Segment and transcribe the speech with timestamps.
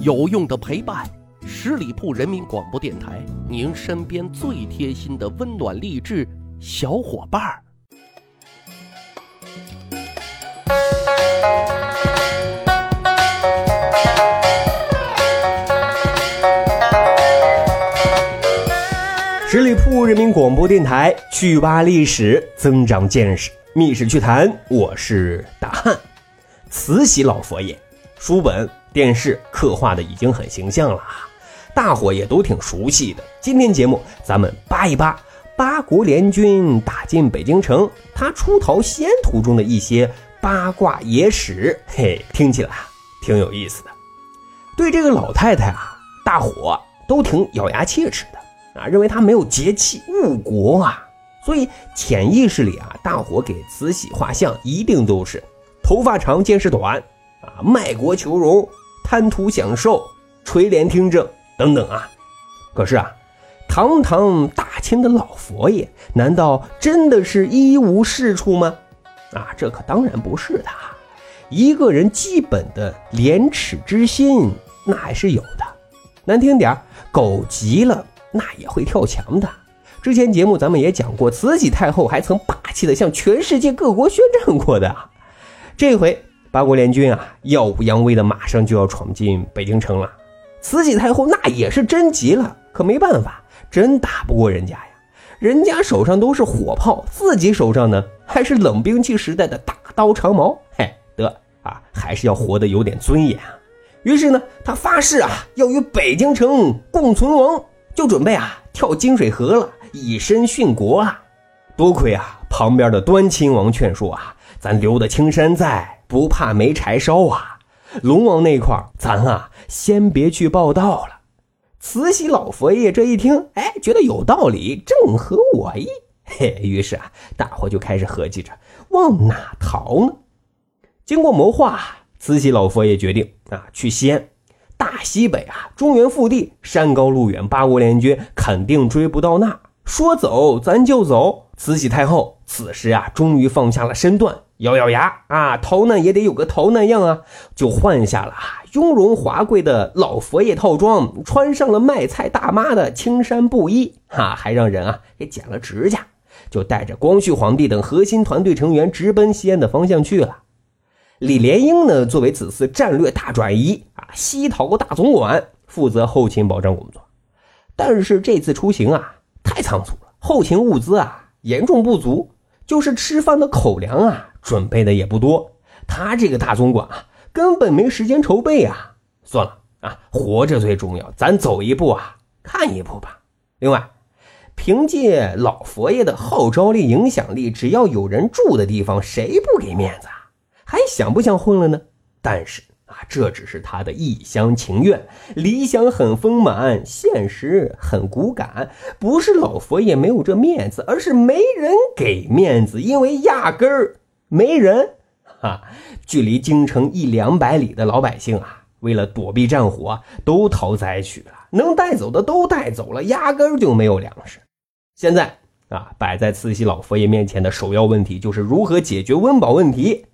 [0.00, 1.06] 有用的陪伴，
[1.46, 6.26] 十里铺人民广播电台，您身边最贴心的温暖励志
[6.58, 7.62] 小伙伴儿。
[19.46, 24.50] 十里铺人民广播电台，趣吧历史，增长见识，密室趣谈。
[24.70, 25.94] 我是大汉，
[26.70, 27.78] 慈禧老佛爷，
[28.18, 31.28] 书本、电视刻画的已经很形象了啊，
[31.74, 33.24] 大伙也都挺熟悉的。
[33.40, 35.18] 今天节目咱们扒一扒
[35.56, 40.10] 八国联军打进北京城，他出逃西安途中的一些
[40.40, 42.70] 八卦野史，嘿，听起来
[43.24, 43.90] 挺有意思的。
[44.76, 48.80] 对这个老太太啊，大伙都挺咬牙切齿的。
[48.80, 51.06] 啊，认为她没有节气误国啊，
[51.44, 55.44] 所以潜意识里啊，大伙给慈禧画像一定都是
[55.82, 56.96] 头发长见识短
[57.42, 58.66] 啊，卖国求荣、
[59.04, 60.02] 贪图享受、
[60.44, 61.26] 垂帘听政
[61.58, 62.08] 等等啊。
[62.74, 63.10] 可是啊，
[63.68, 68.74] 堂堂大清的老佛爷，难道真的是一无是处吗？
[69.32, 70.66] 啊，这可当然不是的。
[71.48, 74.50] 一个人基本的廉耻之心，
[74.86, 75.64] 那还是有的。
[76.24, 76.76] 难听点
[77.10, 78.06] 狗急了。
[78.34, 79.46] 那也会跳墙的。
[80.00, 84.96] 之前节目咱们也讲过，慈禧太后还曾霸气的向全世界各国宣战过的。
[85.76, 90.12] 这回八国联军啊，耀武扬威的，马上就要闯进北京城了。
[90.60, 94.86] 慈禧太后那也是真急了，可没办法，真打不过人家呀。
[95.38, 100.56] 人家手上都是火炮，自己手上呢还是冷兵器时代的大刀长矛。
[100.76, 101.26] 嘿，得
[101.62, 103.56] 啊，还是要活得有点尊严啊。
[104.02, 107.64] 于是呢，他发誓啊，要与北京城共存亡。
[107.94, 111.22] 就准备啊跳金水河了，以身殉国啊！
[111.76, 117.60] 多亏啊旁边的端亲王劝说啊，咱留的青山在，不怕没柴烧啊。
[118.02, 121.20] 龙王那块咱啊先别去报道了。
[121.80, 125.88] 慈禧老佛爷这一听，哎，觉得有道理，正合我意。
[126.22, 128.52] 嘿，于是啊，大伙就开始合计着
[128.90, 130.12] 往哪逃呢？
[131.06, 131.80] 经过谋划，
[132.18, 134.28] 慈禧老佛爷决定啊去西安。
[134.76, 139.60] 大西北啊，中原腹地，山高路远，八国联军肯定追不到那。
[139.86, 141.48] 说走咱就走。
[141.56, 147.22] 慈禧太后此时啊，终于放下了身段，咬咬牙啊，逃难也得有个逃难样啊，
[147.54, 148.32] 就换下了
[148.72, 156.06] 雍容华贵的老佛爷套装，穿上了卖菜大妈的青衫布衣，哈，还让人啊给剪了指甲，
[156.48, 160.38] 就带着光绪皇帝等核心团队成员直奔西安的方向去了。
[161.18, 167.02] 李莲英呢，作为此次战略大转移啊西逃大总管，负责后勤保障工作。
[167.74, 172.30] 但是这次出行啊，太仓促了，后勤物资啊严重不足，
[172.66, 175.52] 就是吃饭的口粮啊准备的也不多。
[175.86, 178.96] 他这个大总管啊，根本没时间筹备啊。
[179.24, 183.20] 算了啊，活着最重要，咱走一步啊，看一步吧。
[183.60, 183.90] 另外，
[184.54, 190.30] 凭借老佛爷的号召力、影响力，只要有人住的地方，谁不给面子啊？
[190.64, 191.80] 还想不想混了呢？
[192.20, 198.70] 但是啊，这只是他的一厢情愿，理想很丰满，现实很骨感。
[198.98, 203.96] 不是老佛爷没有这面子，而是没人给面子，因为压根儿
[204.32, 204.94] 没人。
[205.24, 205.60] 哈，
[206.06, 214.38] 距离京城一两百里的老百姓啊，为了躲避战火，都逃灾区了，能带走的都带走了，压根儿就没有粮食。
[214.96, 215.36] 现在
[215.68, 220.06] 啊，摆在慈禧老佛爷面前的首要问题，就是如何解决温饱问题。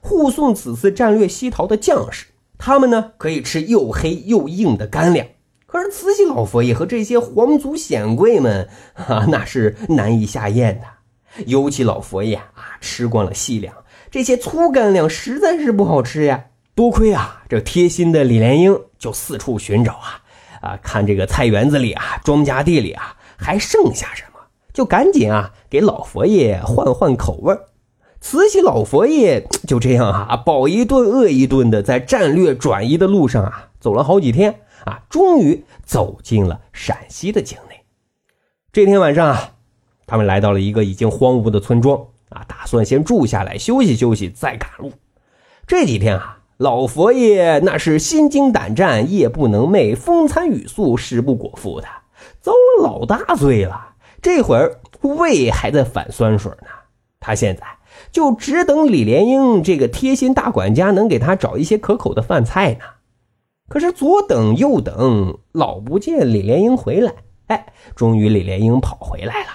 [0.00, 5.26] 护送此次战略西逃的将士，他们呢可以吃又黑又硬的干粮，
[5.66, 10.86] 可是慈禧老佛爷和这些皇族显贵们啊，那是难以下咽的。
[11.46, 13.74] 尤其老佛爷啊，吃惯了细粮，
[14.10, 16.44] 这些粗干粮实在是不好吃呀。
[16.74, 20.22] 多亏啊，这贴心的李莲英就四处寻找啊，
[20.60, 24.40] 啊，看这个菜园子里啊，庄稼地里啊，还剩下什么，
[24.72, 27.56] 就赶紧啊，给老佛爷换换口味。
[28.20, 37.84] 慈禧老佛爷就这样啊，饱一顿饿一顿的，在战略转移的路上啊，走了好几天啊，终于走进了陕西的境内。
[38.72, 39.52] 这天晚上啊，
[40.06, 41.98] 他们来到了一个已经荒芜的村庄
[42.30, 44.92] 啊，打算先住下来休息休息，再赶路。
[45.66, 51.86] 这几天啊，老佛爷那是心惊胆战，夜不能寐，风餐雨宿，食不果腹的，
[52.40, 53.94] 遭了老大罪了。
[54.20, 56.68] 这会儿胃还在反酸水呢，
[57.20, 57.62] 他现在。
[58.10, 62.80] 就只等李莲英这个贴心大管家能给他找一些可口的饭菜呢。
[63.68, 67.12] 可是左等右等，老不见李莲英回来。
[67.46, 69.48] 哎，终于李莲英跑回来了，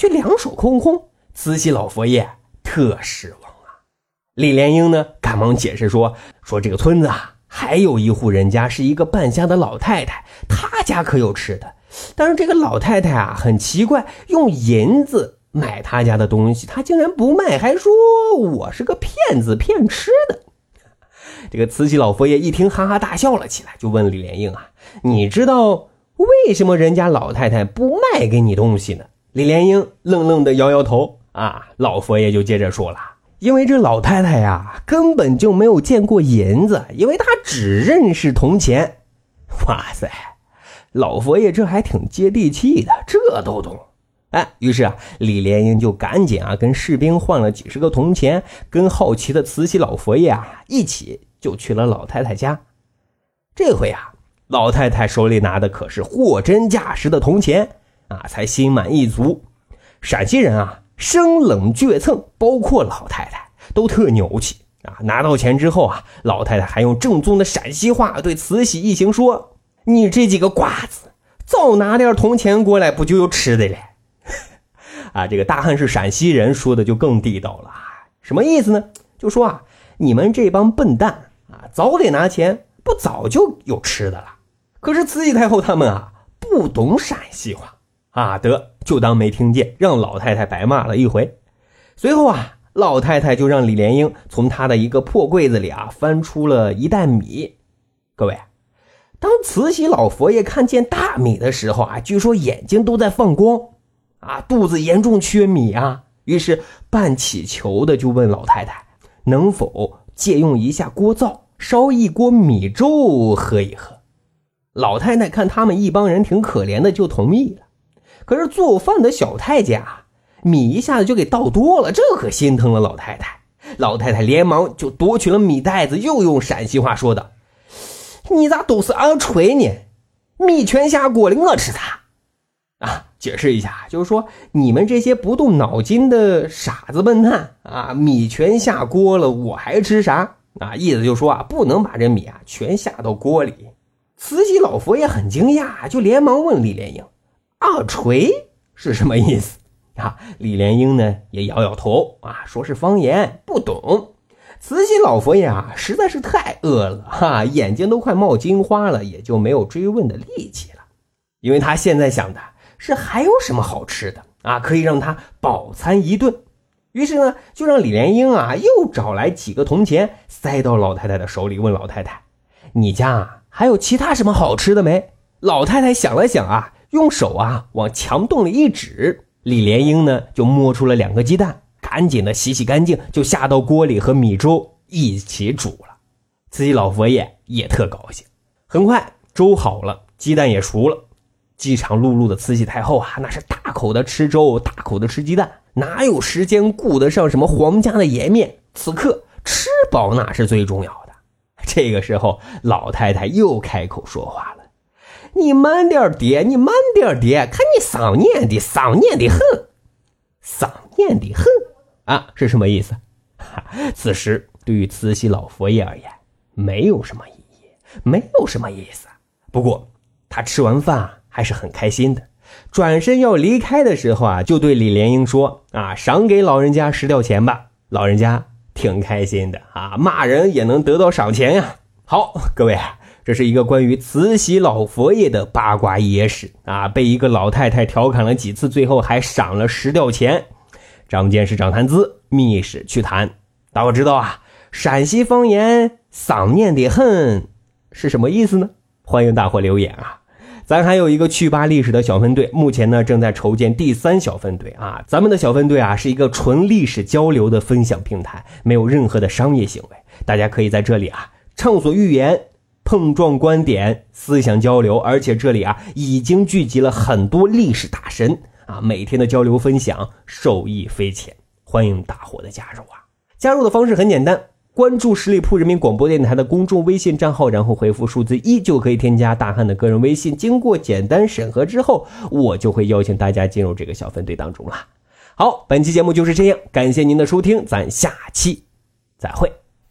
[0.00, 1.10] 却两手空空。
[1.34, 2.26] 慈禧老佛爷
[2.62, 3.84] 特失望啊。
[4.32, 11.74] 李莲英呢，赶忙解释说：“说这个村子啊，还有一户人家是一个半瞎的老太太，她家可有吃的。
[12.16, 17.92] 但是这个老太太啊，很奇怪，用银子买她家的东西，她竟然不卖，还说
[18.38, 20.40] 我是个骗子，骗吃的。
[21.50, 24.70] 这个慈禧老佛爷一听，哈哈大笑了起来，就问李莲英啊
[25.04, 31.18] ：“你知道为什么人家老太太不卖给你东西呢？”李莲英愣愣的摇摇头。
[31.32, 32.98] 啊，老佛爷就接着说了
[33.38, 38.96] ：“因为这老太太呀，根本就没有见过银子，因为她只认识铜钱。”
[39.68, 40.10] 哇塞！
[40.90, 43.78] 老佛爷这还挺接地气的，这都懂。
[44.30, 52.60] 哎，于是啊，李莲英就赶紧啊跟士兵换了几十个铜钱，跟好奇的慈禧老佛爷啊一起就去了老太太家。
[53.54, 54.14] 这回啊，
[54.48, 57.68] 老太太手里拿的可是货真价实的铜钱
[58.10, 59.44] 啊，才心满意足。
[60.02, 64.98] 陕西人啊，生冷倔蹭，包括老太太都特牛气啊。
[65.00, 69.56] 拿到钱之后啊，老太太还用正宗的陕西话对慈禧一行说。
[69.84, 71.12] 你这几个瓜子，
[71.46, 73.76] 早拿点铜钱过来，不就有吃的了？
[75.14, 77.70] 啊，这个大汉是陕西人，说的就更地道了。
[78.20, 78.84] 什么意思呢？
[79.18, 79.62] 就说啊，
[79.96, 84.34] 你们这帮笨蛋啊，早得拿钱，不早就有吃的了。
[84.80, 87.76] 可是慈禧太后他们啊，不懂陕西话
[88.10, 91.38] 啊，得就当没听见，让老太太白骂了一回。
[91.96, 97.56] 随后啊，老太太就让李莲英从她的一个破柜子里啊，翻出了一袋米。
[98.14, 98.38] 各位。
[99.22, 103.60] 当慈禧老佛爷看见大米的时候啊，据说眼睛都在放光，
[104.20, 108.82] 啊，肚子严重缺米啊，于是半乞求的就问老太太，
[109.24, 113.98] 能否借用一下锅灶，烧一锅米粥喝一喝。
[114.72, 117.66] 老太太看他们一帮人挺可怜的，就同意了。
[118.30, 120.04] 可是做饭的小太监啊，
[120.44, 123.40] 米一下子就给倒多了，这可心疼了老太太。
[123.76, 127.30] 老太太连忙就夺取了米袋子，又用陕西话说道。
[128.30, 129.68] 你咋都是耳吹呢？
[130.36, 132.02] 米全下锅了，我吃啥？
[132.78, 140.36] 啊，解释一下，就是说你们这些不动脑筋的傻子笨蛋啊，米全下锅了，我还吃啥？
[140.60, 143.70] 啊，意思就是说啊，不能把这米啊全下到锅里。
[144.16, 147.02] 慈禧老佛爷很惊讶，就连忙问李莲英
[147.60, 149.58] ：“二锤是什么意思？”
[149.96, 154.14] 啊，李莲英呢也摇摇头啊，说是方言，不懂。
[154.58, 160.78] 慈禧老佛爷啊，实在是太饿了哈，眼睛都快冒金花了，也就没有追问的力气了。
[161.40, 162.40] 因为他现在想的
[162.78, 166.34] 是还有什么好吃的啊，可以让他饱餐一顿。
[166.92, 172.22] 于是呢，就让李莲英啊又找来几个铜钱，塞到老太太的手里，问老太太
[172.72, 175.10] ：“你家啊还有其他什么好吃的没？”
[175.40, 181.62] 老太太想了想啊，用手啊往墙洞里一指，李莲英呢就摸出了两个鸡蛋。
[181.80, 185.96] 赶紧的洗洗干净，就下到锅里和米粥一起煮了。
[186.50, 188.24] 慈禧老佛爷也特高兴。
[188.68, 191.08] 很快粥好了，鸡蛋也熟了。
[191.56, 198.58] 饥肠辘辘的慈禧太后啊，那是大口的吃粥，大口的吃鸡蛋，哪有时间顾得上什么皇家的颜面？
[198.74, 201.12] 此刻吃饱那是最重要的。
[201.66, 204.59] 这个时候，老太太又开口说话了
[205.34, 209.40] ：“你慢点爹，你慢点爹，看你丧念的，丧念的很，
[210.40, 211.44] 丧念的很。”
[212.04, 212.96] 啊，是什么意思？
[213.94, 216.10] 此时对于慈禧老佛爷而言，
[216.54, 217.32] 没有什么意
[217.62, 217.66] 义，
[218.02, 219.08] 没有什么意思。
[219.52, 219.90] 不过
[220.28, 222.22] 他吃完饭还是很开心的，
[222.70, 231.76] 转身要离开的时候啊，就对李莲英说：“啊，赏给老人家十吊钱吧。”老人家挺开心的啊，骂人也能得到赏钱呀。
[232.04, 232.78] 好，各位，
[233.24, 240.44] 这是一个关于慈禧老佛爷的八卦野史啊，被一个老太太调侃了几次，最后还赏了十吊钱。
[241.08, 243.30] 长见识，长谈资，密史趣谈。
[243.72, 247.48] 大伙知道啊，陕西方言“丧念的很”
[247.92, 248.70] 是什么意思呢？
[249.02, 250.20] 欢迎大伙留言啊！
[250.64, 255.02] 咱还有一个去吧历史的小分队，目前呢正在筹建第三小分队啊。
[255.04, 259.96] 咱们的小分队啊是一个纯历史交流的分享平台，没有任何的商业行为。
[260.24, 262.40] 大家可以在这里啊畅所欲言，
[262.84, 264.98] 碰撞观点，思想交流。
[264.98, 268.40] 而且这里啊已经聚集了很多历史大神。
[268.66, 271.34] 啊，每天的交流分享受益匪浅，
[271.64, 273.02] 欢迎大伙的加入啊！
[273.36, 274.40] 加入的方式很简单，
[274.74, 280.36] 关注十里铺人民广播电台的公众微信账号，然后回复数字一就可以添加大汉的个人微信。
[280.36, 284.74] 经过简单审核之后，我就会邀请大家进入这个小分队当中了。
[285.34, 288.62] 好，本期节目就是这样，感谢您的收听，咱下期
[289.18, 289.59] 再会。